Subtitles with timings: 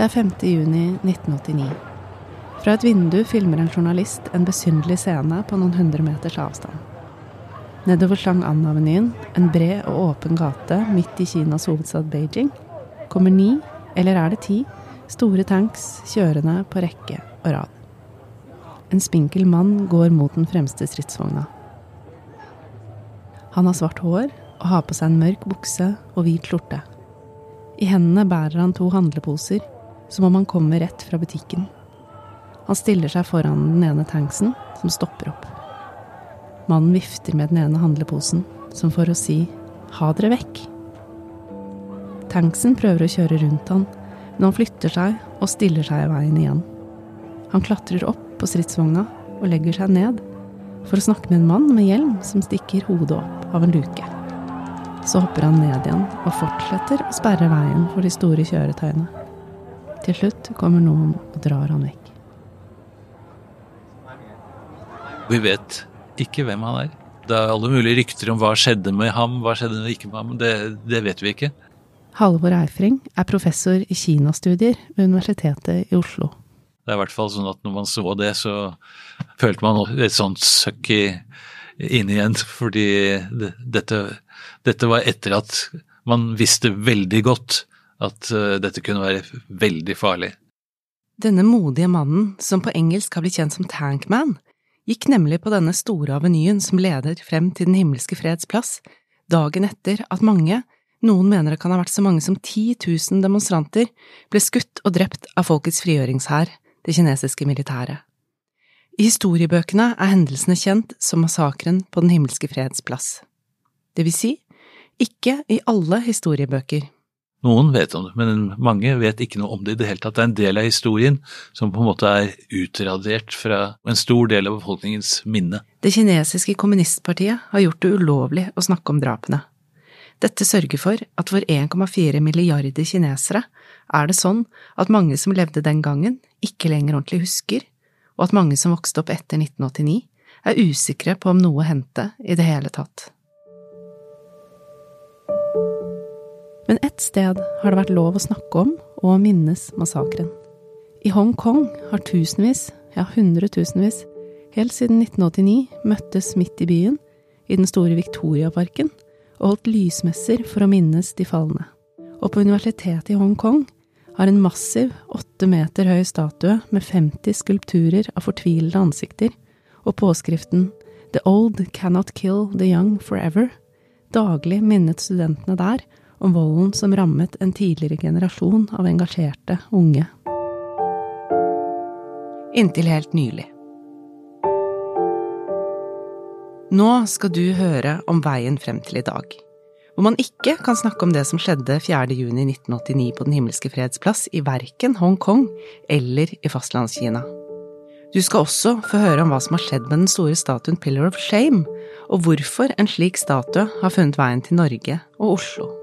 [0.00, 0.28] Det er 5.
[0.48, 1.64] juni 1989.
[2.64, 6.72] Fra et vindu filmer en journalist en besynderlig scene på noen hundre meters avstand.
[7.84, 12.48] Nedover Chang'an-avenyen, en bred og åpen gate midt i Kinas hovedstad Beijing,
[13.12, 13.58] kommer ni,
[13.92, 14.56] eller er det ti,
[15.12, 17.74] store tanks kjørende på rekke og rad.
[18.96, 21.42] En spinkel mann går mot den fremste stridsvogna.
[23.52, 26.80] Han har svart hår og har på seg en mørk bukse og hvit skjorte.
[27.76, 29.60] I hendene bærer han to handleposer,
[30.10, 31.64] som om han kommer rett fra butikken.
[32.66, 35.46] Han stiller seg foran den ene tanksen, som stopper opp.
[36.70, 39.42] Mannen vifter med den ene handleposen, som for å si
[39.98, 40.60] ha dere vekk.
[42.30, 43.86] Tanksen prøver å kjøre rundt han,
[44.36, 46.62] men han flytter seg og stiller seg i veien igjen.
[47.50, 49.02] Han klatrer opp på stridsvogna
[49.40, 50.20] og legger seg ned
[50.86, 54.06] for å snakke med en mann med hjelm som stikker hodet opp av en luke.
[55.06, 59.19] Så hopper han ned igjen og fortsetter å sperre veien for de store kjøretøyene.
[60.10, 62.06] Til slutt kommer noen og drar han vekk.
[65.30, 65.76] Vi vet
[66.18, 66.88] ikke hvem han er.
[67.30, 70.32] Det er alle mulige rykter om hva skjedde med ham, hva skjedde ikke med ham.
[70.40, 70.50] Det,
[70.90, 71.52] det vet vi ikke.
[72.18, 76.32] Halvor Eifring er professor i kinastudier ved Universitetet i Oslo.
[76.82, 78.56] Det er i hvert fall sånn at når man så det, så
[79.38, 82.34] følte man et sånt søkk inn igjen.
[82.34, 82.90] Fordi
[83.30, 84.02] det, dette,
[84.66, 85.68] dette, var etter at
[86.02, 87.64] man visste veldig godt
[88.00, 90.32] at uh, dette kunne være veldig farlig.
[91.20, 94.38] Denne modige mannen, som på engelsk har blitt kjent som Tankman,
[94.88, 98.78] gikk nemlig på denne store avenyen som leder frem til Den himmelske freds plass,
[99.30, 100.62] dagen etter at mange,
[101.04, 103.88] noen mener det kan ha vært så mange som 10 000 demonstranter,
[104.32, 106.50] ble skutt og drept av folkets frigjøringshær,
[106.84, 108.00] det kinesiske militæret.
[108.98, 113.20] I historiebøkene er hendelsene kjent som massakren på Den himmelske freds plass.
[113.96, 114.32] Det vil si,
[115.00, 116.84] ikke i alle historiebøker.
[117.46, 120.18] Noen vet om det, men mange vet ikke noe om det i det hele tatt.
[120.18, 121.16] Det er en del av historien
[121.56, 125.62] som på en måte er utradert fra en stor del av befolkningens minne.
[125.80, 129.40] Det kinesiske kommunistpartiet har gjort det ulovlig å snakke om drapene.
[130.20, 133.46] Dette sørger for at for 1,4 milliarder kinesere
[133.88, 134.42] er det sånn
[134.76, 137.64] at mange som levde den gangen, ikke lenger ordentlig husker,
[138.20, 140.02] og at mange som vokste opp etter 1989,
[140.44, 143.08] er usikre på om noe hendte i det hele tatt.
[146.70, 148.68] Men ett sted har det vært lov å snakke om
[149.02, 150.28] og minnes massakren.
[151.02, 154.04] I Hongkong har tusenvis, ja hundretusenvis,
[154.54, 157.00] helt siden 1989 møttes midt i byen,
[157.50, 158.86] i den store Victoriaparken,
[159.40, 161.66] og holdt lysmesser for å minnes de falne.
[162.22, 163.64] Og på universitetet i Hongkong
[164.20, 169.34] har en massiv, åtte meter høy statue med 50 skulpturer av fortvilede ansikter
[169.82, 170.68] og påskriften
[171.10, 173.50] The old cannot kill the young forever
[174.14, 175.82] daglig minnet studentene der
[176.20, 180.04] om volden som rammet en tidligere generasjon av engasjerte unge.
[182.54, 183.46] Inntil helt nylig.
[186.70, 189.24] Nå skal du høre om veien frem til i dag,
[189.94, 192.14] hvor man ikke kan snakke om det som skjedde 4.
[192.14, 195.48] juni 1989 på Den himmelske freds plass i verken Hongkong
[195.90, 197.24] eller i fastlandskina.
[198.14, 201.10] Du skal også få høre om hva som har skjedd med den store statuen Pillar
[201.10, 201.62] of Shame,
[202.10, 205.79] og hvorfor en slik statue har funnet veien til Norge og Oslo.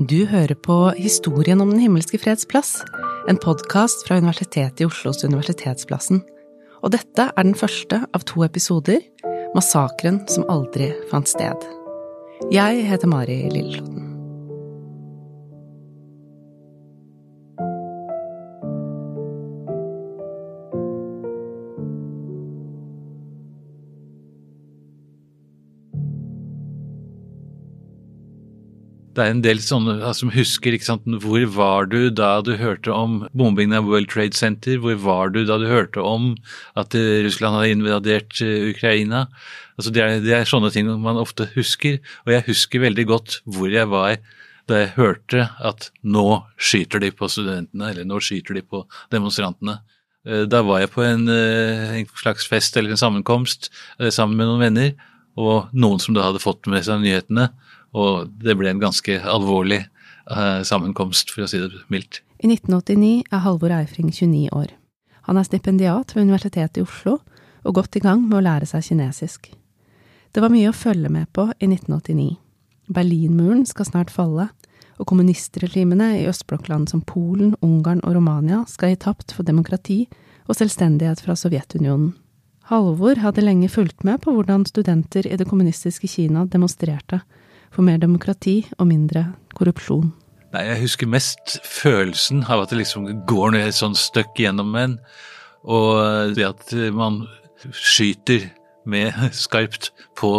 [0.00, 2.70] Du hører på Historien om Den himmelske freds plass,
[3.28, 6.22] en podkast fra Universitetet i Oslos Universitetsplassen.
[6.80, 9.02] Og dette er den første av to episoder,
[9.52, 11.68] Massakren som aldri fant sted.
[12.48, 14.09] Jeg heter Mari Lilleslotten.
[29.16, 32.92] Det er en del sånne som husker ikke sant, hvor var du da du hørte
[32.94, 34.78] om bombingen av World Trade Center?
[34.78, 36.36] Hvor var du da du hørte om
[36.78, 39.24] at Russland hadde invadert eh, Ukraina?
[39.74, 43.40] Altså det, er, det er sånne ting man ofte husker, og jeg husker veldig godt
[43.50, 44.20] hvor jeg var
[44.70, 46.26] da jeg hørte at nå
[46.60, 49.80] skyter de på studentene, eller nå skyter de på demonstrantene.
[50.22, 53.72] Eh, da var jeg på en, eh, en slags fest eller en sammenkomst
[54.14, 54.94] sammen med noen venner,
[55.40, 57.48] og noen som da hadde fått med seg nyhetene
[57.96, 59.82] og det ble en ganske alvorlig
[60.30, 62.22] uh, sammenkomst, for å si det mildt.
[62.40, 64.70] I 1989 er Halvor Eifring 29 år.
[65.28, 67.18] Han er stipendiat ved Universitetet i Oslo
[67.60, 69.50] og godt i gang med å lære seg kinesisk.
[70.32, 72.38] Det var mye å følge med på i 1989.
[72.90, 74.48] Berlinmuren skal snart falle,
[75.00, 80.04] og kommunistregimene i østblokkland som Polen, Ungarn og Romania skal gi tapt for demokrati
[80.46, 82.12] og selvstendighet fra Sovjetunionen.
[82.70, 87.22] Halvor hadde lenge fulgt med på hvordan studenter i det kommunistiske Kina demonstrerte,
[87.70, 90.10] for mer demokrati og mindre korrupsjon.
[90.50, 94.74] Nei, jeg husker mest følelsen av at det liksom går ned et sånt støkk gjennom
[94.78, 94.96] en,
[95.62, 97.22] og det at man
[97.70, 98.48] skyter
[98.88, 100.32] med skarpt på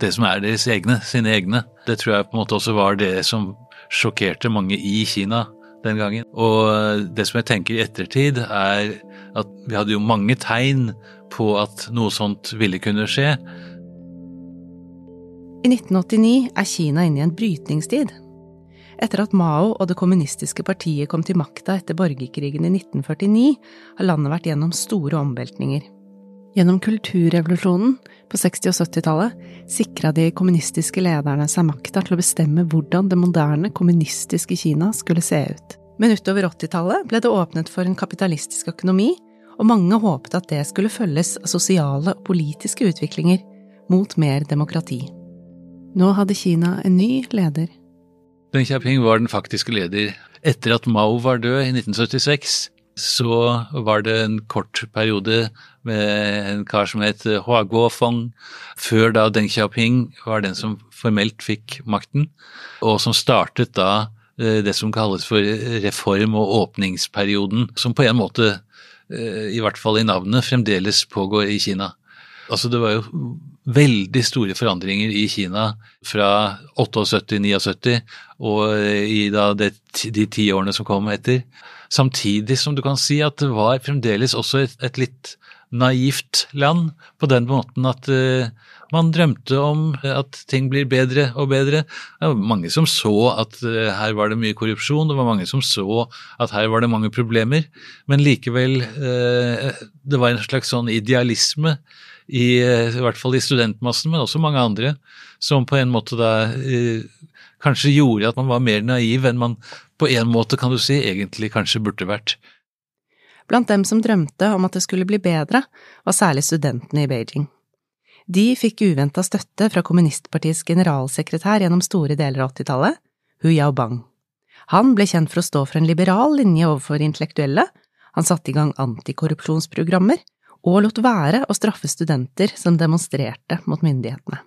[0.00, 1.64] det som er deres egne, sine egne.
[1.86, 3.52] Det tror jeg på en måte også var det som
[3.92, 5.44] sjokkerte mange i Kina
[5.84, 6.24] den gangen.
[6.32, 8.96] Og det som jeg tenker i ettertid, er
[9.36, 10.92] at vi hadde jo mange tegn
[11.34, 13.34] på at noe sånt ville kunne skje.
[15.64, 18.10] I 1989 er Kina inne i en brytningstid.
[19.00, 23.54] Etter at Mao og det kommunistiske partiet kom til makta etter borgerkrigen i 1949,
[23.96, 25.86] har landet vært gjennom store omveltninger.
[26.54, 27.96] Gjennom kulturrevolusjonen
[28.28, 33.22] på 60- og 70-tallet sikra de kommunistiske lederne seg makta til å bestemme hvordan det
[33.24, 35.80] moderne, kommunistiske Kina skulle se ut.
[35.96, 39.14] Men utover 80-tallet ble det åpnet for en kapitalistisk økonomi,
[39.56, 43.40] og mange håpet at det skulle følges av sosiale og politiske utviklinger
[43.88, 45.06] mot mer demokrati.
[45.94, 47.68] Nå hadde Kina en ny leder.
[48.54, 50.14] Deng Xiaoping var den faktiske leder.
[50.42, 52.56] Etter at Mao var død i 1976,
[52.98, 53.36] så
[53.86, 55.48] var det en kort periode
[55.86, 58.32] med en kar som het Hua Guofeng,
[58.74, 62.26] før da Deng Xiaoping var den som formelt fikk makten,
[62.82, 65.46] og som startet da eh, det som kalles for
[65.86, 68.56] reform- og åpningsperioden, som på en måte,
[69.14, 71.92] eh, i hvert fall i navnet, fremdeles pågår i Kina.
[72.50, 73.04] Altså det var jo
[73.64, 75.70] veldig store forandringer i Kina
[76.04, 76.28] fra
[76.76, 77.96] 78-79
[78.44, 78.74] og
[79.08, 79.70] i det,
[80.04, 81.44] de ti årene som kom etter.
[81.92, 85.34] Samtidig som du kan si at det var fremdeles også et, et litt
[85.74, 88.46] naivt land, på den måten at uh,
[88.94, 91.82] man drømte om at ting blir bedre og bedre.
[92.20, 95.48] Det var mange som så at uh, her var det mye korrupsjon, det var mange
[95.50, 96.06] som så
[96.38, 97.66] at her var det mange problemer,
[98.06, 99.70] men likevel uh,
[100.04, 101.78] Det var en slags sånn idealisme,
[102.28, 104.94] i, i hvert fall i studentmassen, men også mange andre,
[105.42, 106.32] som på en måte da
[107.64, 109.56] kanskje gjorde at man var mer naiv enn man
[110.00, 112.36] på en måte, kan du si, egentlig kanskje burde vært.
[113.48, 115.64] Blant dem som drømte om at det skulle bli bedre,
[116.04, 117.46] var særlig studentene i Beijing.
[118.24, 123.00] De fikk uventa støtte fra kommunistpartiets generalsekretær gjennom store deler av 80-tallet,
[123.44, 124.00] Hu Yaobang.
[124.72, 127.66] Han ble kjent for å stå for en liberal linje overfor intellektuelle,
[128.14, 130.22] han satte i gang antikorrupsjonsprogrammer,
[130.64, 134.40] og lot være å straffe studenter som demonstrerte mot myndighetene.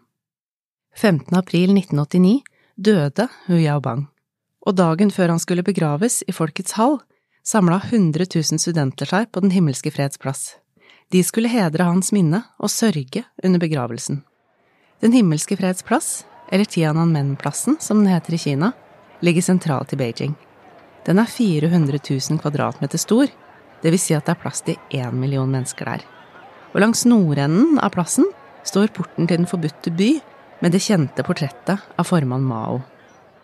[0.98, 1.30] 15.
[1.38, 2.42] april 1989
[2.76, 4.08] døde Hu Yaobang,
[4.66, 6.98] og dagen før han skulle begraves i Folkets hall,
[7.46, 10.58] samla 100 000 studenter seg på Den himmelske freds plass.
[11.14, 14.24] De skulle hedre hans minne og sørge under begravelsen.
[15.00, 18.74] Den himmelske freds plass, eller Tiananmen-plassen som den heter i Kina,
[19.22, 20.34] ligger sentralt i Beijing.
[21.06, 23.30] Den er 400 000 kvadratmeter stor,
[23.84, 26.06] det vil si at det er plass til én million mennesker der.
[26.74, 28.28] Og langs nordenden av plassen
[28.68, 30.18] står porten til Den forbudte by
[30.62, 32.82] med det kjente portrettet av formann Mao.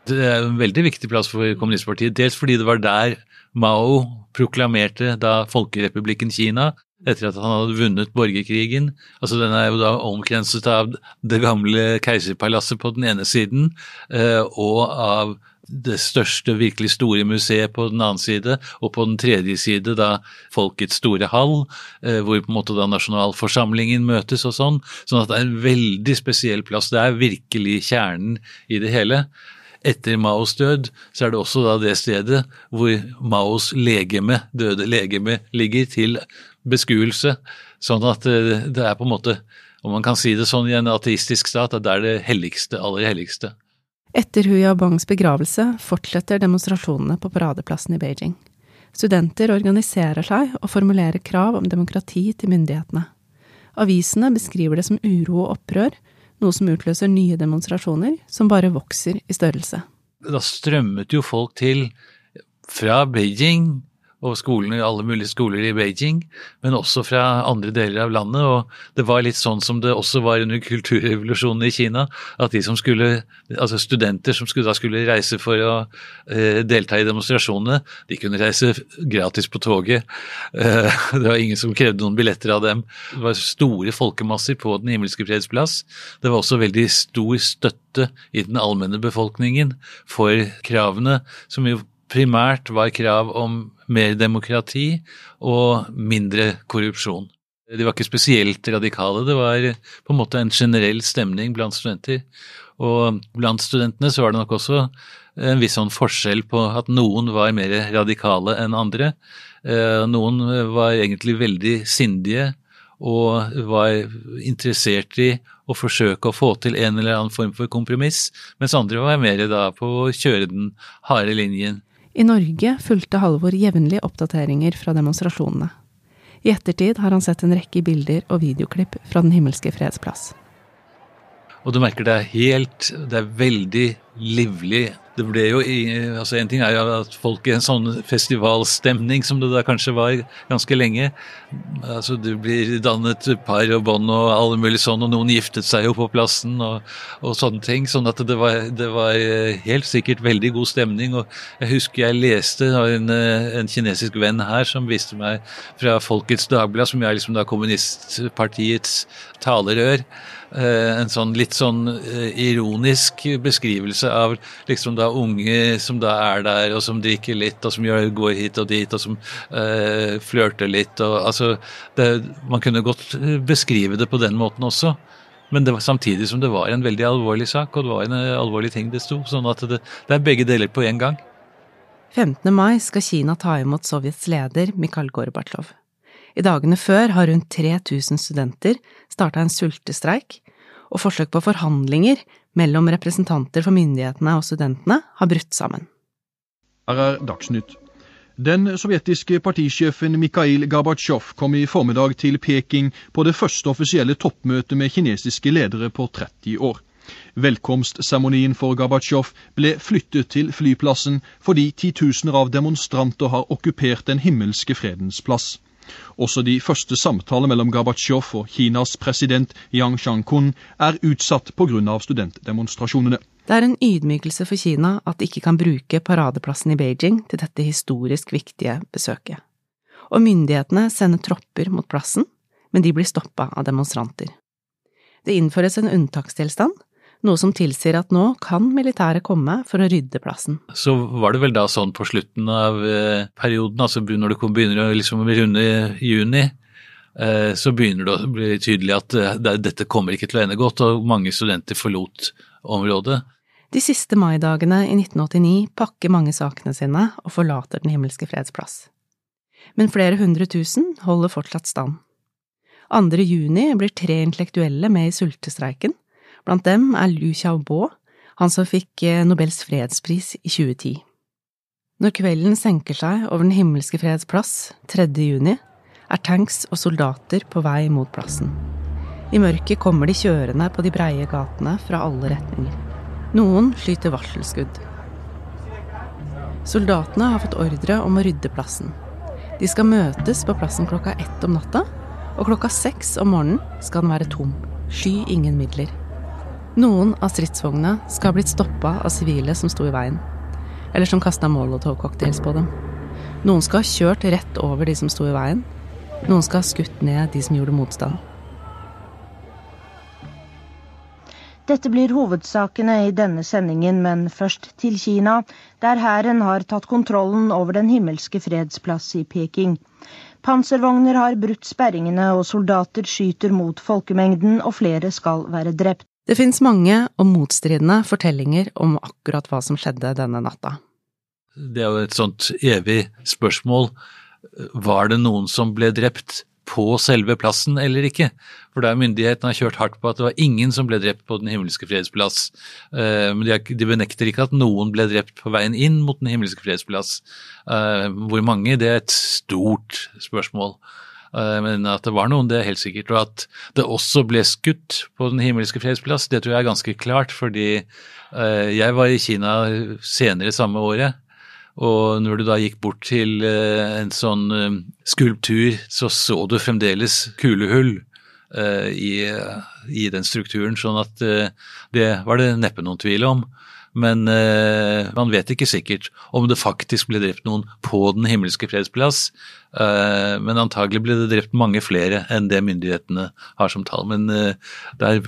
[0.10, 3.16] Det er en veldig viktig plass for kommunistpartiet, dels fordi det var der
[3.54, 4.02] Mao
[4.36, 6.74] proklamerte da Folkerepublikken Kina
[7.08, 8.92] etter at han hadde vunnet borgerkrigen.
[9.22, 13.74] Altså Den er jo da omkrenset av det gamle keiserpalasset på den ene siden,
[14.10, 15.36] eh, og av
[15.68, 20.18] det største, virkelig store museet på den annen side, og på den tredje side da
[20.54, 21.64] Folkets store hall,
[22.04, 24.80] eh, hvor på en måte da nasjonalforsamlingen møtes og sånn.
[25.08, 26.92] Sånn at det er en veldig spesiell plass.
[26.92, 29.24] Det er virkelig kjernen i det hele.
[29.84, 35.42] Etter Maos død så er det også da det stedet hvor Maos legeme, døde legeme,
[35.56, 36.20] ligger til
[36.68, 37.38] beskuelse.
[37.84, 39.40] Sånn at eh, det er på en måte,
[39.84, 42.80] om man kan si det sånn i en ateistisk stat, at det er det helligste,
[42.80, 43.56] aller helligste.
[44.14, 48.36] Etter Hu Yabangs begravelse fortsetter demonstrasjonene på paradeplassen i Beijing.
[48.94, 53.08] Studenter organiserer seg og formulerer krav om demokrati til myndighetene.
[53.82, 55.98] Avisene beskriver det som uro og opprør,
[56.44, 59.82] noe som utløser nye demonstrasjoner som bare vokser i størrelse.
[60.22, 61.88] Da strømmet jo folk til
[62.70, 63.82] fra Beijing
[64.24, 66.22] og skolene, alle mulige skoler i Beijing,
[66.64, 68.44] men også fra andre deler av landet.
[68.48, 72.06] Og det var litt sånn som det også var under kulturrevolusjonen i Kina,
[72.40, 73.10] at de som skulle,
[73.58, 75.76] altså studenter som skulle, da skulle reise for å
[76.32, 78.72] eh, delta i demonstrasjonene, de kunne reise
[79.12, 80.08] gratis på toget.
[80.56, 82.86] Eh, det var ingen som krevde noen billetter av dem.
[83.12, 85.82] Det var store folkemasser på Den himmelske freds plass.
[86.24, 89.76] Det var også veldig stor støtte i den allmenne befolkningen
[90.10, 91.20] for kravene,
[91.52, 94.88] som jo primært var krav om mer demokrati
[95.42, 97.30] og mindre korrupsjon.
[97.74, 99.70] De var ikke spesielt radikale, det var
[100.06, 102.22] på en måte en generell stemning blant studenter.
[102.84, 104.84] Og blant studentene så var det nok også
[105.44, 109.14] en viss sånn forskjell på at noen var mer radikale enn andre.
[109.64, 112.52] Eh, noen var egentlig veldig sindige
[113.04, 114.04] og var
[114.44, 115.32] interessert i
[115.68, 118.28] å forsøke å få til en eller annen form for kompromiss,
[118.62, 120.72] mens andre var mer da på å kjøre den
[121.10, 121.82] harde linjen.
[122.14, 125.72] I Norge fulgte Halvor jevnlig oppdateringer fra demonstrasjonene.
[126.46, 130.34] I ettertid har han sett en rekke bilder og videoklipp fra Den himmelske freds plass.
[131.64, 133.88] Og du merker det er helt Det er veldig
[134.20, 135.60] livlig det ble jo
[136.18, 139.94] altså En ting er jo at folk i en sånn festivalstemning som det da kanskje
[139.94, 140.16] var
[140.50, 141.12] ganske lenge.
[141.84, 145.86] altså Det blir dannet par og bånd og alle mulige sånn, og noen giftet seg
[145.86, 146.82] jo på plassen og,
[147.22, 147.86] og sånne ting.
[147.90, 149.14] Sånn at det var, det var,
[149.68, 151.14] helt sikkert veldig god stemning.
[151.20, 151.30] og
[151.62, 155.44] Jeg husker jeg leste av en, en kinesisk venn her som viste meg
[155.82, 159.04] fra Folkets Dagblad, som er liksom da kommunistpartiets
[159.44, 160.02] talerør.
[160.54, 164.36] Eh, en sånn litt sånn eh, ironisk beskrivelse av
[164.70, 168.60] liksom da unge som da er der, og som drikker litt, og som går hit
[168.62, 169.18] og dit, og som
[169.50, 171.02] eh, flørter litt.
[171.02, 171.56] og altså,
[171.98, 172.08] det,
[172.50, 173.18] Man kunne godt
[173.48, 174.94] beskrive det på den måten også.
[175.50, 178.18] Men det var samtidig som det var en veldig alvorlig sak, og det var en
[178.38, 179.24] alvorlig ting det sto.
[179.26, 181.18] Sånn at det, det er begge deler på en gang.
[182.14, 182.46] 15.
[182.54, 185.74] mai skal Kina ta imot Sovjets leder Mikhail Gorbatsjov.
[186.38, 188.78] I dagene før har rundt 3000 studenter
[189.10, 190.43] starta en sultestreik,
[190.94, 192.22] og forsøk på forhandlinger
[192.60, 195.88] mellom representanter for myndighetene og studentene har brutt sammen.
[196.88, 197.74] Her er Dagsnytt.
[198.38, 204.78] Den sovjetiske partisjefen Mikhail Gorbatsjov kom i formiddag til Peking på det første offisielle toppmøtet
[204.78, 206.82] med kinesiske ledere på 30 år.
[207.36, 214.76] Velkomstseremonien for Gorbatsjov ble flyttet til flyplassen fordi titusener av demonstranter har okkupert Den himmelske
[214.76, 215.60] fredens plass.
[216.18, 221.98] Også de første samtaler mellom Gorbatsjov og Kinas president Yang Shang-kun er utsatt pga.
[222.00, 223.20] studentdemonstrasjonene.
[223.48, 227.42] Det er en ydmykelse for Kina at de ikke kan bruke paradeplassen i Beijing til
[227.42, 229.42] dette historisk viktige besøket.
[230.12, 232.26] Og myndighetene sender tropper mot plassen,
[232.72, 234.30] men de blir stoppa av demonstranter.
[235.26, 236.74] Det innføres en unntakstilstand,
[237.28, 240.60] noe som tilsier at nå kan militæret komme for å rydde plassen.
[240.76, 244.84] Så var det vel da sånn på slutten av eh, perioden, altså når det begynner
[244.84, 245.66] å liksom runde
[246.04, 246.44] juni,
[247.16, 250.60] eh, så begynner det å bli tydelig at eh, dette kommer ikke til å ende
[250.60, 253.22] godt, og mange studenter forlot området.
[253.74, 258.84] De siste maidagene i 1989 pakker mange sakene sine og forlater Den himmelske freds plass.
[259.80, 261.98] Men flere hundre tusen holder fortsatt stand.
[262.94, 263.18] 2.
[263.26, 265.96] juni blir tre intellektuelle med i sultestreiken,
[266.44, 267.88] Blant dem er Liu Xiaobo,
[268.42, 270.98] han som fikk eh, Nobels fredspris i 2010.
[272.04, 275.08] Når kvelden senker seg over Den himmelske freds plass, 3.
[275.24, 275.56] juni,
[276.12, 278.52] er tanks og soldater på vei mot plassen.
[279.34, 282.76] I mørket kommer de kjørende på de breie gatene fra alle retninger.
[283.34, 284.82] Noen skyter varselskudd.
[286.70, 288.92] Soldatene har fått ordre om å rydde plassen.
[289.62, 291.86] De skal møtes på plassen klokka ett om natta,
[292.36, 294.54] og klokka seks om morgenen skal den være tom.
[294.92, 295.90] Sky ingen midler.
[296.74, 300.16] Noen av stridsvognene skal ha blitt stoppa av sivile som sto i veien,
[300.98, 302.66] eller som kasta molotovcocktails på dem.
[303.46, 305.60] Noen skal ha kjørt rett over de som sto i veien.
[306.26, 308.18] Noen skal ha skutt ned de som gjorde motstand.
[311.70, 315.36] Dette blir hovedsakene i denne sendingen, men først til Kina,
[315.80, 319.78] der hæren har tatt kontrollen over Den himmelske freds plass i Peking.
[320.42, 326.10] Panservogner har brutt sperringene, og soldater skyter mot folkemengden, og flere skal være drept.
[326.24, 330.78] Det fins mange og motstridende fortellinger om akkurat hva som skjedde denne natta.
[331.54, 333.92] Det er jo et sånt evig spørsmål.
[334.74, 338.30] Var det noen som ble drept på selve plassen eller ikke?
[338.74, 341.38] For der myndighetene har kjørt hardt på at det var ingen som ble drept på
[341.42, 342.48] Den himmelske freds plass.
[342.96, 346.64] Eh, men de benekter ikke at noen ble drept på veien inn mot Den himmelske
[346.64, 347.20] freds plass.
[347.68, 350.78] Eh, hvor mange, det er et stort spørsmål.
[351.34, 353.12] Eh, men at det var noen, det er helt sikkert.
[353.14, 353.48] Og at
[353.78, 357.34] det også ble skutt på Den himmelske fredsplass, det tror jeg er ganske klart.
[357.34, 359.58] Fordi eh, jeg var i Kina
[360.06, 361.20] senere samme året.
[361.74, 364.46] Og når du da gikk bort til eh, en sånn
[365.10, 367.96] skulptur, så så du fremdeles kulehull
[368.54, 369.14] i,
[369.90, 370.76] i den strukturen.
[370.78, 373.40] Sånn at det var det neppe noen tvil om.
[373.94, 378.68] Men eh, man vet ikke sikkert om det faktisk ble drept noen på Den himmelske
[378.70, 379.28] freds plass.
[379.78, 383.30] Eh, men antagelig ble det drept mange flere enn det myndighetene
[383.62, 384.08] har som tall.
[384.10, 384.58] Men eh,
[385.02, 385.22] der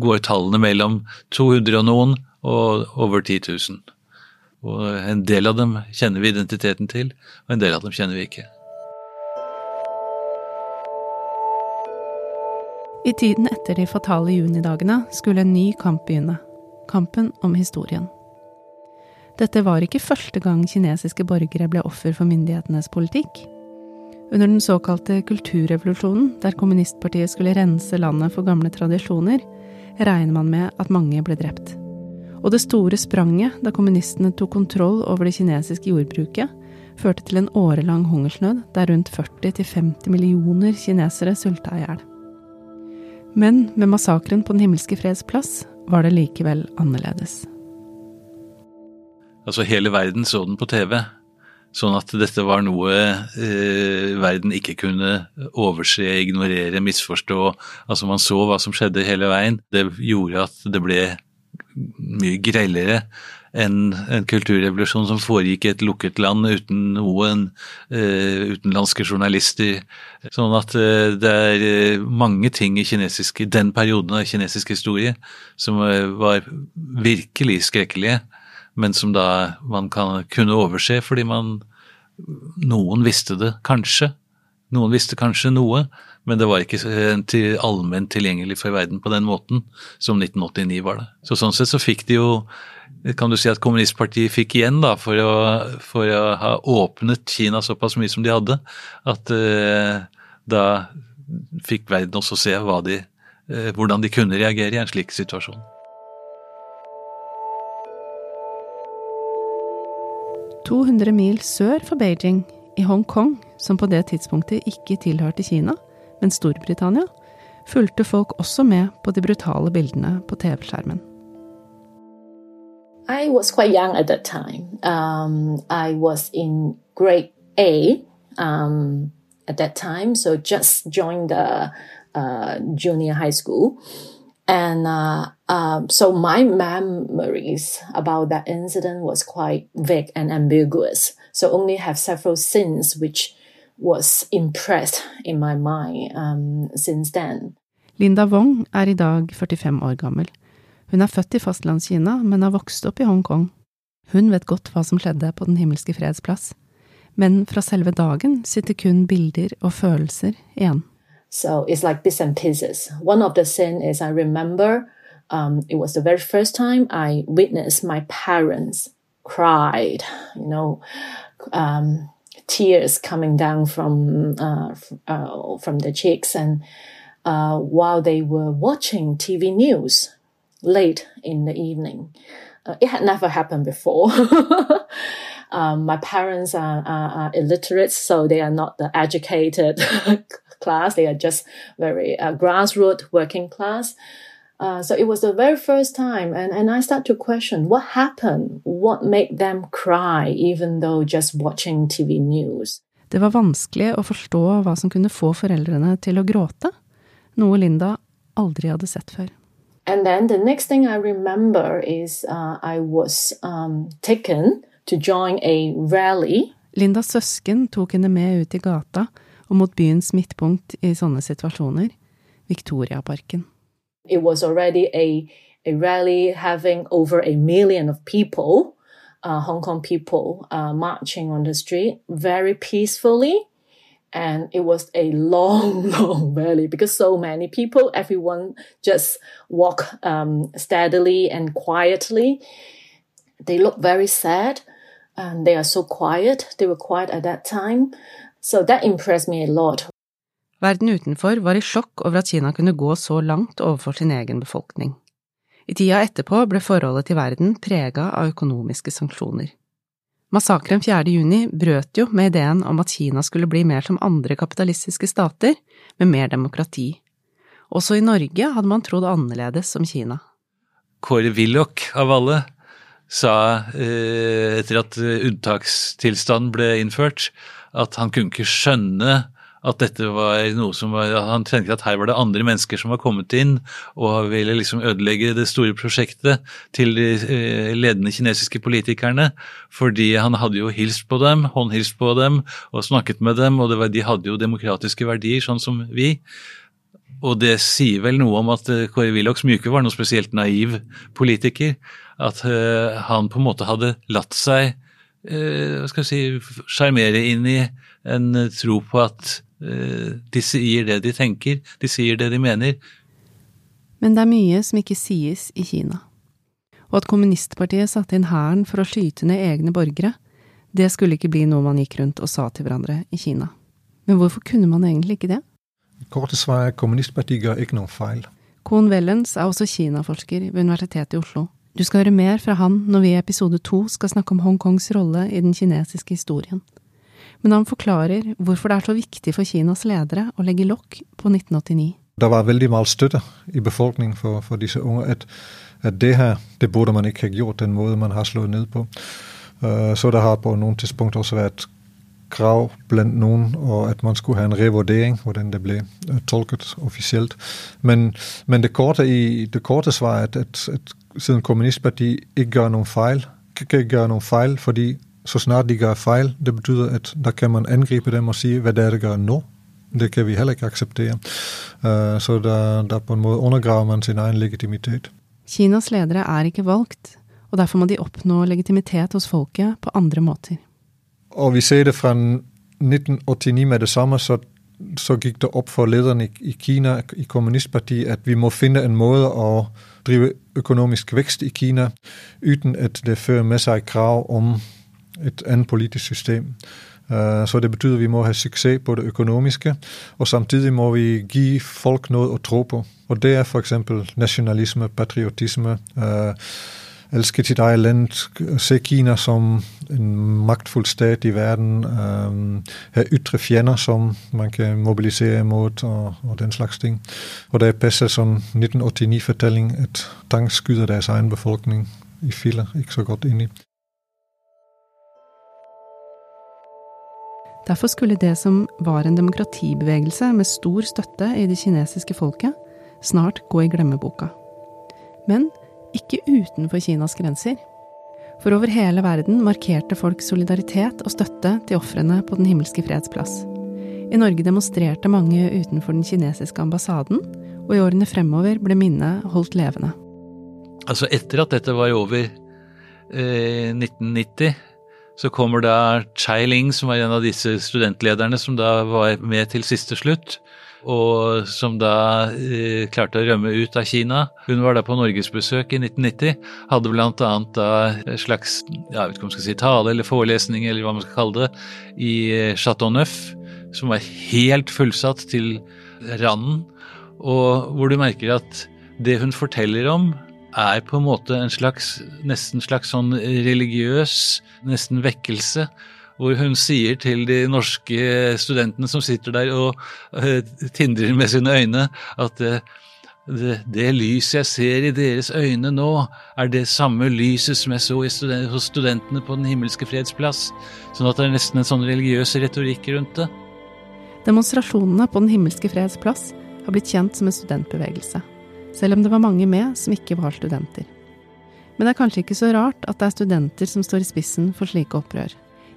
[0.00, 1.02] går tallene mellom
[1.34, 2.16] 200 og noen
[2.46, 3.82] og over 10 000.
[4.64, 7.12] Og en del av dem kjenner vi identiteten til,
[7.44, 8.46] og en del av dem kjenner vi ikke.
[13.04, 16.38] I tiden etter de fatale junidagene skulle en ny kamp begynne
[16.88, 18.06] kampen om historien.
[19.38, 23.42] Dette var ikke første gang kinesiske borgere ble offer for myndighetenes politikk.
[24.30, 29.42] Under den såkalte kulturrevolusjonen, der kommunistpartiet skulle rense landet for gamle tradisjoner,
[29.98, 31.74] regner man med at mange ble drept.
[32.44, 36.50] Og det store spranget da kommunistene tok kontroll over det kinesiske jordbruket,
[37.00, 42.02] førte til en årelang hungersnød der rundt 40-50 millioner kinesere sulta i hjel.
[43.34, 47.42] Men med massakren på Den himmelske freds plass var det likevel annerledes.
[49.44, 50.96] Altså hele verden så den på TV.
[51.74, 55.24] Sånn at dette var noe eh, verden ikke kunne
[55.58, 57.50] overse, ignorere, misforstå.
[57.90, 59.58] Altså man så hva som skjedde hele veien.
[59.74, 61.00] Det gjorde at det ble
[61.74, 63.02] mye grellere
[63.54, 67.44] enn en kulturrevolusjon som foregikk i et lukket land uten noen
[67.94, 69.84] uh, utenlandske journalister.
[70.34, 71.66] Sånn at uh, det er
[71.98, 75.14] uh, mange ting i kinesisk, den perioden av kinesisk historie
[75.54, 75.78] som
[76.18, 76.42] var
[76.74, 78.18] virkelig skrekkelige,
[78.74, 81.60] men som da man kan, kunne overse fordi man
[82.62, 84.12] Noen visste det kanskje.
[84.74, 85.84] Noen visste kanskje noe,
[86.26, 86.80] men det var ikke
[87.30, 89.62] til allment tilgjengelig for verden på den måten
[90.02, 91.08] som 1989 var det.
[91.28, 92.30] Så Sånn sett så fikk de jo
[93.18, 95.32] kan du si at kommunistpartiet fikk igjen da, for å,
[95.84, 98.56] for å ha åpnet Kina såpass mye som de hadde,
[99.04, 100.06] at uh,
[100.48, 100.64] da
[101.68, 102.56] fikk verden også se
[102.88, 102.98] de,
[103.52, 105.60] uh, hvordan de kunne reagere i en slik situasjon.
[110.64, 112.40] «200 mil sør for Beijing,
[112.80, 115.72] i Hongkong, som på det tidspunktet ikke tilhørte Kina,
[116.20, 117.08] men Storbritannia,
[117.66, 121.00] fulgte folk også med på de brutale bildene på TV-skjermen.
[123.08, 124.78] I was quite young at that time.
[124.82, 126.30] Um, I was
[127.58, 128.00] A
[128.38, 129.12] um,
[129.46, 131.70] at that time, so just joined the
[132.14, 133.78] uh, junior high school.
[134.46, 141.14] And uh, um, so my memories about that incident was quite vague and ambiguous.
[141.32, 143.34] So only have several scenes which
[143.78, 147.56] was impressed in my mind um, since then.
[147.96, 150.30] Linda Wong er i dag 45 år gammel.
[150.90, 153.50] Hun er født i fastlandskina, men har vokst opp i Hongkong.
[154.12, 156.54] Hun vet godt hva som skjedde på Den himmelske freds plass,
[157.14, 160.82] men fra selve dagen sitter kun bilder og følelser igjen.
[161.30, 162.90] So it's like bits and pieces.
[163.02, 164.86] One of the scenes is I remember
[165.30, 168.88] um, it was the very first time I witnessed my parents
[169.24, 170.04] cried,
[170.36, 170.80] you know,
[171.52, 172.08] um,
[172.46, 174.74] tears coming down from uh,
[175.06, 176.62] uh, from the cheeks, and
[177.24, 180.14] uh, while they were watching TV news,
[180.62, 182.14] late in the evening.
[182.66, 184.10] Uh, it had never happened before.
[185.52, 189.78] um, my parents are, are, are, illiterate, so they are not the educated
[190.60, 190.94] class.
[190.94, 191.44] They are just
[191.78, 193.94] very uh, grassroots working class.
[194.60, 197.82] Uh, so it was the very first time, and, and I start to question what
[197.94, 202.80] happened, what made them cry, even though just watching TV news.
[203.08, 206.70] Det var vanskelig å forstå hva som kunne få foreldrene til å gråte,
[207.38, 207.96] noe Linda
[208.38, 209.28] aldri hadde sett før.
[209.86, 215.38] And then the next thing I remember is uh, I was um, taken to join
[215.42, 216.54] a rally.
[216.72, 219.06] Lindas søsken tok henne med ut i gata
[219.46, 221.90] og mot byens midtpunkt i sånne situasjoner,
[222.48, 223.44] Victoriaparken.
[224.08, 225.28] It was already a,
[225.66, 228.76] a rally having over a million of people,
[229.22, 233.46] uh, Hong Kong people, uh, marching on the street very peacefully.
[234.12, 240.52] and it was a long, long rally because so many people, everyone just walk um,
[240.56, 242.40] steadily and quietly.
[243.44, 244.62] They look very sad
[245.16, 246.54] and they are so quiet.
[246.58, 247.92] They were quiet at that time.
[248.40, 249.88] So that impressed me a lot.
[250.64, 254.40] Verden utenfor var i sjokk over at Kina kunne gå så langt overfor sin egen
[254.40, 254.94] befolkning.
[255.68, 259.50] I tida etterpå ble forholdet til verden prega av økonomiske sanksjoner.
[260.32, 261.04] Massakren 4.
[261.12, 265.54] juni brøt jo med ideen om at Kina skulle bli mer som andre kapitalistiske stater,
[266.00, 266.88] med mer demokrati.
[267.70, 270.18] Også i Norge hadde man trodd annerledes om Kina.
[271.04, 272.40] Kåre Willoch av alle
[273.06, 273.34] sa
[273.76, 277.28] eh, etter at unntakstilstanden ble innført,
[277.76, 279.20] at han kunne ikke skjønne
[279.64, 282.92] at dette var noe som var Han tenkte at her var det andre mennesker som
[282.92, 283.56] var kommet inn
[283.96, 286.44] og ville liksom ødelegge det store prosjektet
[286.76, 289.30] til de eh, ledende kinesiske politikerne.
[289.72, 293.72] Fordi han hadde jo hilst på dem, håndhilst på dem og snakket med dem, og
[293.78, 296.18] var, de hadde jo demokratiske verdier, sånn som vi.
[297.24, 300.76] Og det sier vel noe om at eh, Kåre Willochs ikke var noe spesielt naiv
[301.16, 301.78] politiker,
[302.14, 304.76] at uh, han på en måte hadde latt seg
[305.24, 307.56] hva skal jeg si, sjarmere inn i
[308.12, 312.74] en tro på at Eh, de sier det de tenker, de sier det de mener.
[314.02, 316.02] Men det er mye som ikke sies i Kina.
[316.90, 320.12] Og at kommunistpartiet satte inn hæren for å skyte ned egne borgere,
[320.74, 323.48] det skulle ikke bli noe man gikk rundt og sa til hverandre i Kina.
[324.04, 325.40] Men hvorfor kunne man egentlig ikke det?
[326.12, 328.24] Korte svar er kommunistpartiet gjør ikke noen feil.
[328.64, 331.48] Kohn Wellens er også kinaforsker ved Universitetet i Oslo.
[331.74, 334.90] Du skal høre mer fra han når vi i episode to skal snakke om Hongkongs
[334.94, 336.62] rolle i den kinesiske historien.
[337.44, 341.28] Men han forklarer hvorfor det er så viktig for Kinas ledere å legge lokk på
[341.28, 341.92] 1989.
[342.16, 343.20] Det var veldig mye støtte
[343.52, 345.26] i befolkningen for, for disse unge at,
[345.82, 348.66] at, det her det burde man ikke ha gjort, den måten man har slått ned
[348.72, 348.86] på.
[349.60, 351.66] Uh, så det har på noen tidspunkt også vært
[352.34, 356.64] krav blant noen, og at man skulle ha en revurdering, hvordan det ble uh, tolket
[356.80, 357.36] offisielt.
[357.82, 358.14] Men,
[358.46, 363.26] men det, korte i, korte svaret er at, at siden kommunistpartiet ikke gjør noen feil.
[363.60, 367.54] Ikke gjør noen feil, fordi så snart de gjør feil, det betyr at da kan
[367.54, 369.40] man angripe dem og si hva det er de gjør nå.
[369.94, 371.18] Det kan vi heller ikke akseptere.
[371.84, 375.10] Uh, så da, da, på en måte undergraver man sin egen legitimitet.
[375.48, 377.16] Kinas ledere er ikke valgt,
[377.50, 380.56] og derfor må de oppnå legitimitet hos folket på andre måter.
[381.30, 384.38] Og vi ser det fra 1989 med det samme, så,
[384.98, 388.82] så gikk det opp for lederne i, i Kina, i kommunistpartiet, at vi må finne
[388.82, 389.66] en måte å
[390.06, 391.90] drive økonomisk vekst i Kina
[392.42, 394.56] uten at det fører med seg krav om
[395.26, 396.54] et annet politisk system.
[397.10, 399.74] Eh, så det betyder, at vi må ha suksess på det økonomiske,
[400.18, 402.84] og samtidig må vi gi folk noe å tro på.
[403.08, 403.72] Og det er f.eks.
[404.16, 405.78] nasjonalisme, patriotisme.
[405.96, 406.32] Uh,
[407.12, 408.08] elske sitt eget land,
[408.58, 410.14] se Kina som en
[410.46, 412.62] maktfull stat i verden, um,
[412.94, 417.02] ha ytre fiender som man kan mobilisere imot, og, og, den slags ting.
[417.52, 421.88] Og det passer som 1989-fortelling at Tang skyter deres egen befolkning
[422.22, 423.48] i filler ikke så godt inn i.
[427.64, 432.52] Derfor skulle det som var en demokratibevegelse med stor støtte i det kinesiske folket,
[433.04, 434.28] snart gå i glemmeboka.
[435.28, 435.48] Men
[435.96, 437.56] ikke utenfor Kinas grenser.
[438.42, 443.08] For over hele verden markerte folk solidaritet og støtte til ofrene på Den himmelske freds
[443.08, 443.44] plass.
[444.12, 447.22] I Norge demonstrerte mange utenfor den kinesiske ambassaden,
[447.64, 449.94] og i årene fremover ble minnet holdt levende.
[450.84, 454.52] Altså etter at dette var over eh, 1990,
[455.20, 455.76] så kommer da
[456.18, 460.40] Chai Ling, som var en av disse studentlederne som da var med til siste slutt
[460.84, 464.26] og som da eh, klarte å rømme ut av Kina.
[464.46, 466.36] Hun var da på norgesbesøk i 1990.
[466.70, 467.30] Hadde bl.a.
[467.56, 467.70] da
[468.04, 471.06] en slags jeg vet ikke om man skal si tale eller forelesning eller hva man
[471.06, 471.64] skal kalle det,
[471.96, 473.16] i eh, Chateau Neuf,
[473.74, 475.56] som var helt fullsatt til
[476.20, 476.62] randen.
[477.24, 478.66] Og hvor du merker at
[479.04, 480.12] det hun forteller om,
[480.56, 484.14] er på en måte en slags nesten slags sånn religiøs,
[484.68, 485.68] nesten vekkelse
[486.20, 487.98] hvor hun sier til de norske
[488.38, 489.80] studentene som sitter der og
[490.14, 490.40] uh,
[490.76, 491.88] tindrer med sine øyne,
[492.22, 492.60] at uh,
[493.24, 495.88] det, det lyset jeg ser i deres øyne nå,
[496.38, 500.50] er det samme lyset som jeg så student, hos studentene på Den himmelske freds plass.
[500.92, 503.30] Sånn at det er nesten en sånn religiøs retorikk rundt det.
[504.28, 506.32] Demonstrasjonene på Den himmelske freds plass
[506.66, 508.20] har blitt kjent som en studentbevegelse,
[508.74, 510.84] selv om det var mange med som ikke var studenter.
[511.76, 514.52] Men det er kanskje ikke så rart at det er studenter som står i spissen
[514.54, 515.32] for slike opprør.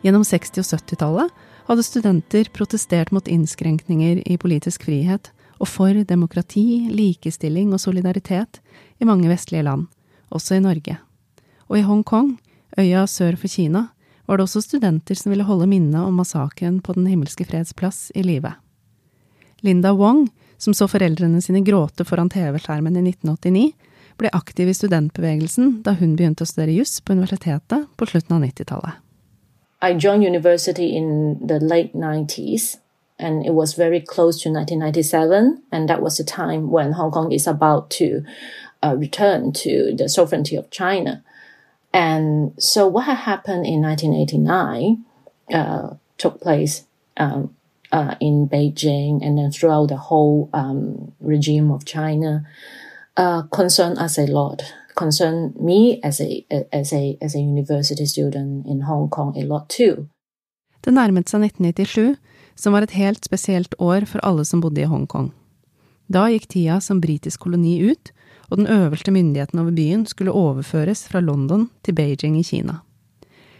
[0.06, 6.88] Gjennom 60- og 70-tallet hadde studenter protestert mot innskrenkninger i politisk frihet og for demokrati,
[6.94, 8.62] likestilling og solidaritet
[9.02, 9.88] i mange vestlige land,
[10.30, 11.00] også i Norge.
[11.68, 12.36] Og i Hongkong,
[12.78, 13.88] øya sør for Kina,
[14.28, 18.12] var det også studenter som ville holde minnet om massakren på Den himmelske freds plass
[18.16, 18.54] i live.
[19.62, 23.72] Linda Wong, som så foreldrene sine gråte foran TV-skjermen i 1989,
[24.17, 28.46] ble aktiv i studentbevegelsen da hun begynte å studere juss på universitetet på slutten av
[28.46, 29.04] 90-tallet.
[29.82, 32.78] I joined university in the late 90s,
[33.20, 37.32] and it was very close to 1997, and that was the time when Hong Kong
[37.32, 38.24] is about to
[38.82, 41.24] uh, return to the sovereignty of China.
[41.93, 45.06] And so, what had happened in 1989
[45.54, 46.84] uh, took place
[47.17, 47.56] um,
[47.91, 52.45] uh, in Beijing and then throughout the whole um, regime of China
[53.17, 54.63] uh, concern us a lot
[54.97, 59.69] Concern me as a, as, a, as a university student in Hong Kong a lot
[59.69, 60.08] too.
[60.82, 62.15] Det nærmet seg 1997,
[62.56, 65.30] som var et helt spesielt år for alle som bodde i Hongkong.
[66.10, 68.10] Da gikk tida som britisk koloni ut,
[68.50, 72.80] og den øverste myndigheten over byen skulle overføres fra London til Beijing i Kina.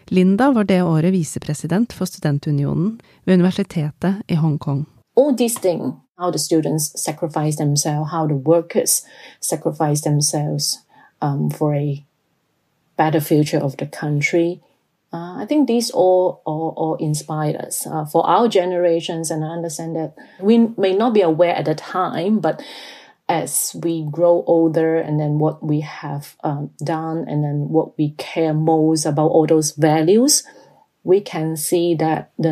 [0.10, 4.86] Linda var det året visepresident for Studentunionen ved universitetet i Hongkong.
[5.17, 9.06] All these things, how the students sacrifice themselves, how the workers
[9.41, 10.80] sacrifice themselves,
[11.22, 12.06] um, for a
[12.98, 14.60] better future of the country.
[15.13, 19.48] Uh, I think these all, all, all inspired us uh, for our generations, and I
[19.48, 22.62] understand that we may not be aware at the time, but
[23.29, 28.11] as we grow older, and then what we have um, done, and then what we
[28.17, 30.43] care most about all those values,
[31.03, 32.51] we can see that the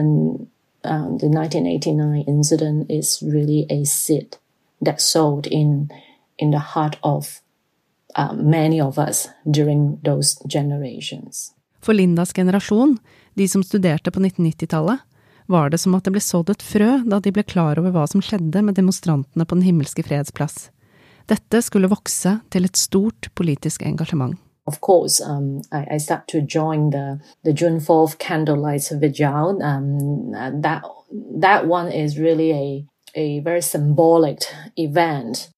[0.83, 4.37] um, the 1989 incident is really a seed
[4.81, 5.89] that sowed in
[6.37, 7.41] in the heart of
[8.15, 11.51] uh, many of us during those generations.
[11.81, 12.97] For Lindas generasjon,
[13.33, 14.97] de som studerte på 1990-tallet,
[15.45, 18.05] var det som at det ble sådd et frø da de ble klar over hva
[18.09, 20.69] som skjedde med demonstrantene på Den himmelske freds plass.
[21.29, 24.37] Dette skulle vokse til et stort politisk engasjement.
[24.67, 29.61] Of course, um, I, I start to join the, the June 4th candlelight vigil.
[29.61, 30.31] Um,
[30.61, 30.81] that,
[31.39, 34.39] that one is really a, a very symbolic
[34.75, 35.49] event.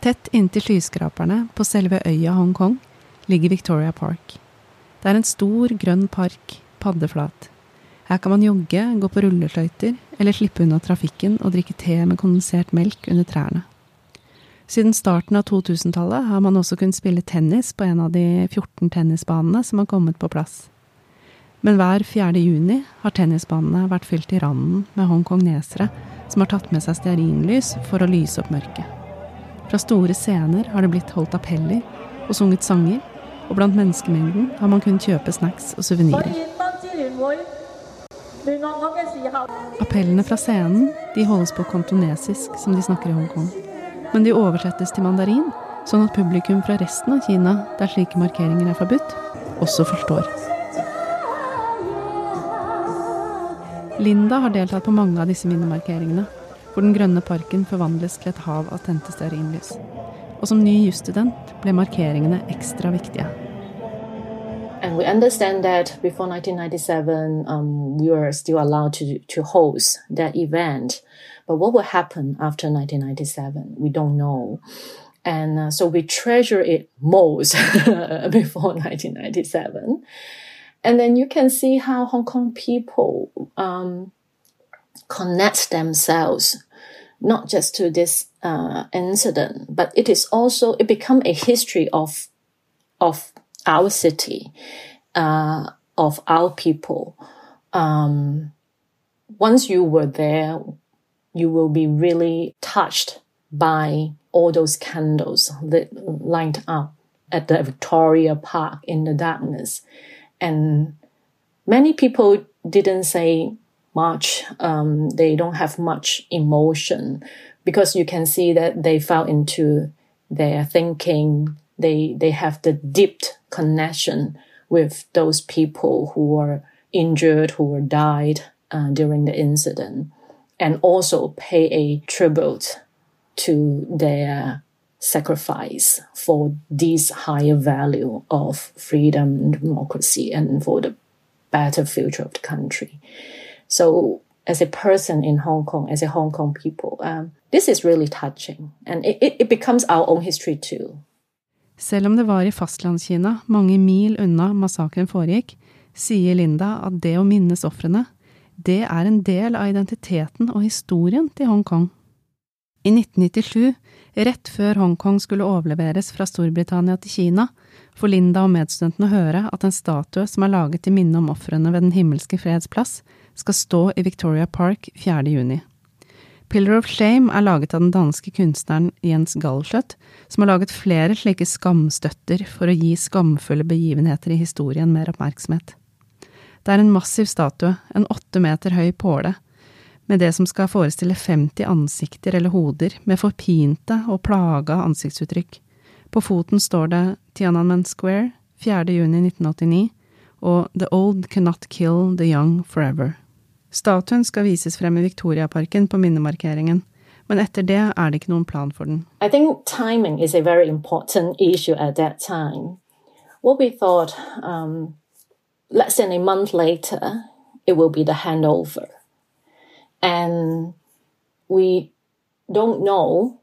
[0.00, 2.78] Tett inntil skyskraperne på selve øya Hongkong
[3.26, 4.43] ligger Victoria Park.
[5.04, 7.50] Det er en stor, grønn park, paddeflat.
[8.08, 12.16] Her kan man jogge, gå på rulleskøyter eller slippe unna trafikken og drikke te med
[12.16, 13.66] kondensert melk under trærne.
[14.64, 18.88] Siden starten av 2000-tallet har man også kunnet spille tennis på en av de 14
[18.96, 20.70] tennisbanene som har kommet på plass.
[21.60, 22.32] Men hver 4.
[22.40, 25.90] juni har tennisbanene vært fylt i randen med hongkongnesere
[26.32, 28.88] som har tatt med seg stearinlys for å lyse opp mørket.
[29.68, 31.84] Fra store scener har det blitt holdt appeller
[32.24, 33.04] og sunget sanger,
[33.48, 36.32] og blant menneskemengden har man kunnet kjøpe snacks og suvenirer.
[39.80, 43.48] Appellene fra scenen de holdes på kantonesisk, som de snakker i Hongkong.
[44.12, 45.46] Men de oversettes til mandarin,
[45.88, 49.16] sånn at publikum fra resten av Kina, der slike markeringer er forbudt,
[49.64, 50.28] også forstår.
[54.04, 56.26] Linda har deltatt på mange av disse minnemarkeringene,
[56.74, 59.76] hvor den grønne parken forvandles til et hav av tente stearinlys.
[60.44, 63.24] Og som ny jusstudent ble markeringene ekstra viktige.
[64.82, 70.36] And we understand that before 1997, um, we were still allowed to, to host that
[70.36, 71.00] event.
[71.46, 73.76] But what will happen after 1997?
[73.78, 74.60] We don't know.
[75.24, 77.52] And uh, so we treasure it most
[78.30, 80.02] before 1997.
[80.84, 84.12] And then you can see how Hong Kong people um,
[85.08, 86.62] connect themselves
[87.20, 92.28] not just to this uh, incident, but it is also it become a history of
[93.00, 93.32] of
[93.66, 94.52] our city,
[95.14, 97.16] uh, of our people.
[97.72, 98.52] Um,
[99.38, 100.60] once you were there,
[101.32, 106.94] you will be really touched by all those candles that light up
[107.32, 109.82] at the Victoria Park in the darkness.
[110.40, 110.96] And
[111.66, 113.56] many people didn't say
[113.94, 114.44] much.
[114.60, 117.22] Um, they don't have much emotion
[117.64, 119.92] because you can see that they fell into
[120.30, 121.56] their thinking.
[121.78, 128.42] They they have the deep connection with those people who were injured, who were died
[128.70, 130.10] uh, during the incident,
[130.58, 132.80] and also pay a tribute
[133.36, 134.62] to their
[134.98, 140.94] sacrifice for this higher value of freedom and democracy and for the
[141.50, 142.98] better future of the country.
[143.76, 147.84] So as a person in Hong Kong, as a Hong Kong people, um, this is
[147.84, 148.70] really touching.
[148.86, 150.98] And it, it, it becomes our own history too.
[151.76, 155.56] Selv om det var i fastlandskina, mange mil unna massakren foregikk,
[155.94, 158.04] sier Linda at det å minnes ofrene,
[158.54, 161.88] det er en del av identiteten og historien til Hongkong.
[162.86, 163.74] I 1997,
[164.28, 167.48] rett før Hongkong skulle overleveres fra Storbritannia til Kina,
[167.98, 171.74] får Linda og medstudentene høre at en statue som er laget til minne om ofrene
[171.74, 173.00] ved Den himmelske freds plass,
[173.34, 175.22] skal stå i Victoria Park 4.
[175.30, 175.60] juni.
[176.48, 179.96] Pillar of Shame er laget av den danske kunstneren Jens Galschøtt,
[180.28, 185.74] som har laget flere slike skamstøtter for å gi skamfulle begivenheter i historien mer oppmerksomhet.
[186.62, 189.34] Det er en massiv statue, en åtte meter høy påle,
[190.06, 195.60] med det som skal forestille 50 ansikter eller hoder med forpinte og plaga ansiktsuttrykk.
[196.12, 197.02] På foten står det
[197.34, 198.84] Tiananmen Square, 4.
[198.92, 199.88] juni 1989,
[200.44, 203.16] og The Old Cannot Kill the Young Forever.
[203.74, 206.82] Statuen skal vises frem i Victoriaparken på minnemarkeringen,
[207.26, 209.00] men etter det er det ikke noen plan for den.
[209.20, 212.78] I think timing is a very important issue at that time.
[213.42, 214.94] What we thought, um,
[215.70, 217.24] less than a month later,
[217.66, 218.86] it will be the handover.
[220.02, 220.74] And
[221.48, 221.90] we
[222.52, 223.40] don't know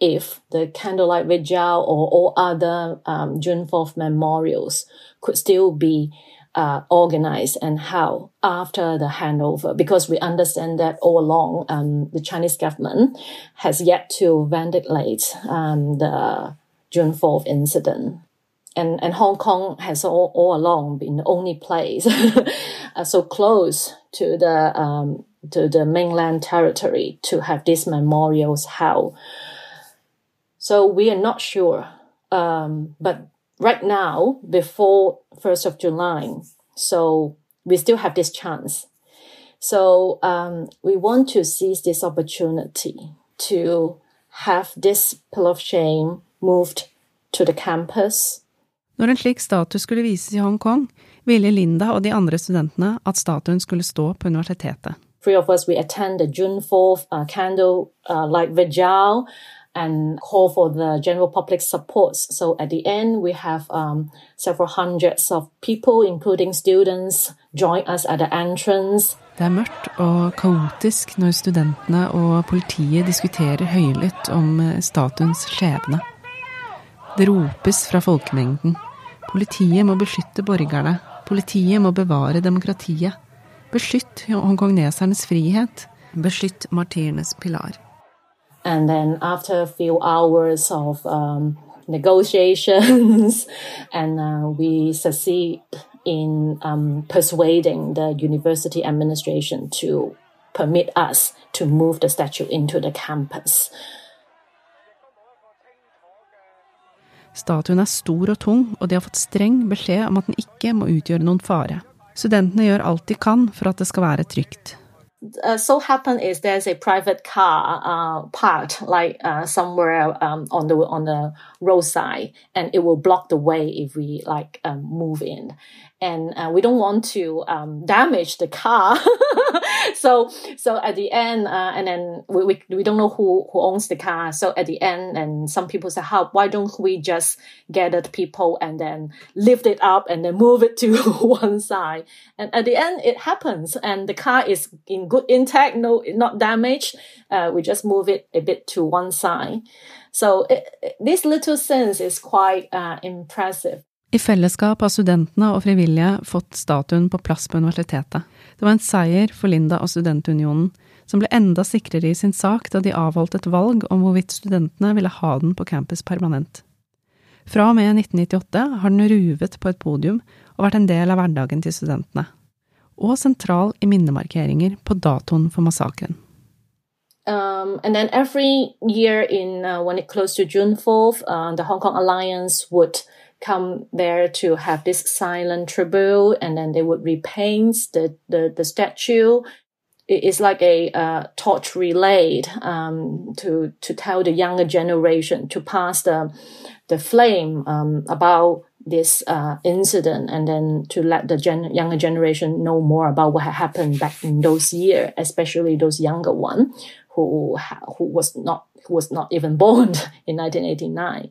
[0.00, 4.86] if the candlelight vigil or all other um, June 4th memorials
[5.20, 6.12] could still be
[6.54, 12.20] uh, organized and how after the handover, because we understand that all along um, the
[12.20, 13.18] Chinese government
[13.56, 16.56] has yet to ventilate um, the
[16.90, 18.18] June 4th incident.
[18.74, 22.06] And, and Hong Kong has all, all along been the only place
[22.96, 29.16] uh, so close to the um, to the mainland territory to have these memorials held.
[30.58, 31.88] So we are not sure,
[32.30, 33.26] um, but
[33.62, 36.34] right now, before 1st of July,
[36.76, 38.86] so we still have this chance.
[39.58, 42.96] So um, we want to seize this opportunity
[43.48, 43.96] to
[44.46, 46.88] have this Pillar of Shame moved
[47.32, 48.40] to the campus.
[48.96, 50.88] Når en slik statue skulle vises i Hongkong,
[51.24, 54.94] ville Linda og de andre studentene at statuen skulle stå på universitetet.
[55.24, 59.26] Three of us, we attend the June 4th uh, candle uh, light vigil
[59.74, 62.16] and call for the general public support.
[62.16, 68.04] So at the end, we have um, several hundreds of people, including students, join us
[68.06, 69.16] at the entrance.
[69.38, 76.02] Det er mørkt og kaotisk når studentene og politiet diskuterer høylytt om eh, statuens skjebne.
[77.16, 78.76] Det ropes fra folkemengden.
[79.32, 80.98] Politiet må beskytte borgerne.
[81.28, 83.16] Politiet må bevare demokratiet.
[83.72, 85.86] Beskytt hongkongnesernes frihet.
[86.12, 87.81] Beskytt martyrenes pilar.
[88.64, 93.46] And then after a few hours of um, negotiations,
[93.92, 95.62] and uh, we succeed
[96.04, 100.16] in um, persuading the university administration to
[100.54, 103.70] permit us to move the statue into the campus.
[107.34, 110.74] Statuen er stor og tung, og de har fått streng beskjed om at den ikke
[110.76, 111.80] må utgjøre noen fare.
[112.12, 114.76] Studentene gjør alt de kan for at det skal være trygt.
[115.42, 120.66] Uh, so happen is there's a private car uh, parked like uh, somewhere um, on
[120.66, 125.22] the on the roadside, and it will block the way if we like um, move
[125.22, 125.54] in,
[126.00, 128.98] and uh, we don't want to um, damage the car.
[129.94, 133.60] so so at the end, uh, and then we, we we don't know who who
[133.60, 134.32] owns the car.
[134.32, 136.30] So at the end, and some people say, "How?
[136.32, 137.38] Why don't we just
[137.70, 142.06] gather the people and then lift it up and then move it to one side?"
[142.36, 146.38] And at the end, it happens, and the car is in good intact, no, not
[146.40, 146.96] damaged.
[147.30, 149.60] Uh, we just move it a bit to one side.
[150.12, 153.82] So it, it- this little sense is quite uh, impressive.
[154.14, 158.26] I fellesskap har studentene og frivillige fått statuen på plass på universitetet.
[158.58, 160.66] Det var en seier for Linda og Studentunionen,
[161.08, 164.92] som ble enda sikrere i sin sak da de avholdt et valg om hvorvidt studentene
[164.98, 166.60] ville ha den på campus permanent.
[167.48, 170.20] Fra og med 1998 har den ruvet på et podium
[170.58, 172.28] og vært en del av hverdagen til studentene.
[172.96, 176.18] Og sentral i minnemarkeringer på datoen for massakren.
[177.24, 181.64] Um, and then every year in uh, when it close to June 4th, uh, the
[181.64, 183.02] Hong Kong Alliance would
[183.40, 188.64] come there to have this silent tribute, and then they would repaint the, the, the
[188.64, 189.42] statue.
[190.08, 195.60] It is like a uh, torch relayed um, to to tell the younger generation to
[195.60, 196.32] pass the
[196.88, 202.62] the flame um, about this uh, incident, and then to let the gen- younger generation
[202.62, 206.72] know more about what had happened back in those years, especially those younger one
[207.14, 207.56] who
[207.98, 209.92] who was not who was not even born
[210.26, 211.30] in 1989.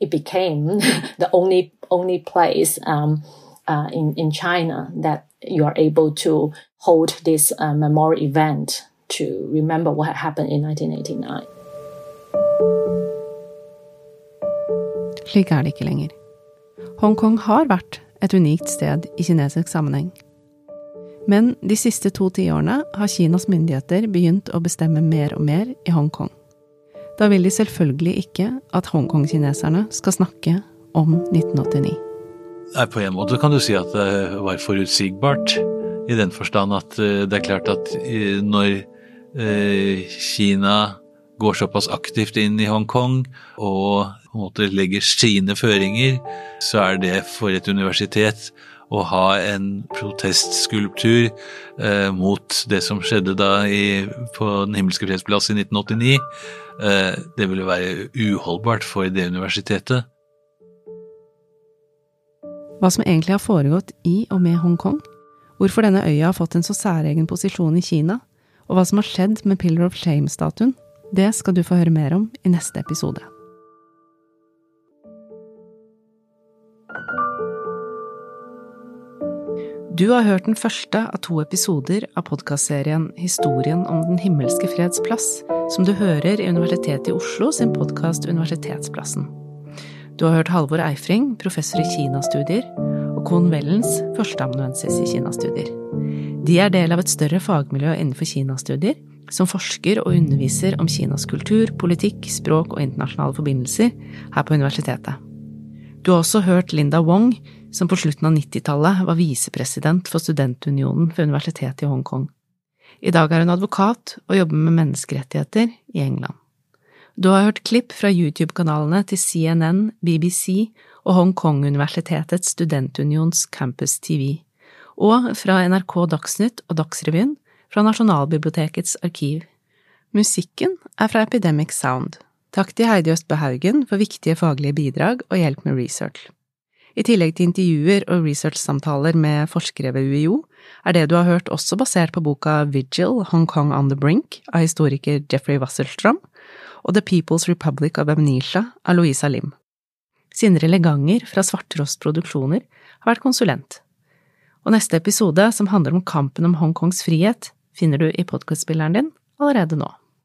[0.00, 0.66] It became
[1.18, 3.22] the only only place um,
[3.66, 9.48] uh, in in China that you are able to hold this uh, memorial event to
[9.52, 11.46] remember what had happened in 1989.
[15.26, 16.23] Slik er det ikke lenger.
[17.00, 20.10] Hongkong har vært et unikt sted i kinesisk sammenheng.
[21.30, 25.94] Men de siste to tiårene har Kinas myndigheter begynt å bestemme mer og mer i
[25.94, 26.32] Hongkong.
[27.18, 30.58] Da vil de selvfølgelig ikke at Hongkong-kineserne skal snakke
[30.98, 31.94] om 1989.
[32.74, 35.56] Nei, På en måte kan du si at det var forutsigbart,
[36.10, 38.82] i den forstand at eh, det er klart at eh, når
[39.40, 40.98] eh, Kina
[41.40, 43.22] går såpass aktivt inn i Hongkong
[43.56, 46.16] og på en måte legger sine føringer,
[46.58, 48.48] så er det for et universitet
[48.90, 51.28] å ha en protestskulptur
[51.78, 56.18] eh, mot det som skjedde da i, på Den himmelske freds plass i 1989.
[56.82, 60.10] Eh, det ville være uholdbart for det universitetet.
[62.82, 64.98] Hva som egentlig har foregått i og med Hongkong,
[65.62, 68.18] hvorfor denne øya har fått en så særegen posisjon i Kina,
[68.66, 70.74] og hva som har skjedd med Pillar of Shame-statuen,
[71.14, 73.22] det skal du få høre mer om i neste episode.
[79.94, 84.98] Du har hørt den første av to episoder av podkastserien Historien om Den himmelske freds
[85.06, 85.26] plass,
[85.70, 89.28] som du hører i Universitetet i Oslo sin podkast Universitetsplassen.
[90.18, 92.66] Du har hørt Halvor Eifring, professor i Kinastudier,
[93.14, 95.70] og Kohn Wellens, førsteamanuensis i Kinastudier.
[96.42, 98.98] De er del av et større fagmiljø innenfor kinastudier,
[99.30, 103.94] som forsker og underviser om Kinas kultur, politikk, språk og internasjonale forbindelser
[104.34, 105.22] her på universitetet.
[106.04, 107.30] Du har også hørt Linda Wong,
[107.72, 112.26] som på slutten av 90-tallet var visepresident for Studentunionen ved Universitetet i Hongkong.
[113.00, 116.36] I dag er hun advokat og jobber med menneskerettigheter i England.
[117.16, 120.74] Du har hørt klipp fra YouTube-kanalene til CNN, BBC
[121.06, 124.42] og Hongkong-universitetets studentunions Campus TV,
[125.00, 127.38] og fra NRK Dagsnytt og Dagsrevyen
[127.72, 129.48] fra Nasjonalbibliotekets arkiv.
[130.12, 132.20] Musikken er fra Epidemic Sound.
[132.54, 136.28] Takk til Heidi Østbø Haugen for viktige faglige bidrag og hjelp med research.
[136.94, 140.36] I tillegg til intervjuer og researchsamtaler med forskere ved UiO,
[140.86, 144.38] er det du har hørt også basert på boka Vigil, Hong Kong on the Brink
[144.52, 146.20] av historiker Jeffrey Wasselstrom
[146.84, 149.50] og The People's Republic of Amnesia av Louisa Lim.
[150.30, 152.62] Sindre Leganger fra Svarttrost Produksjoner
[153.02, 153.80] har vært konsulent.
[154.62, 159.12] Og neste episode, som handler om kampen om Hongkongs frihet, finner du i podkastspilleren din
[159.42, 159.90] allerede nå.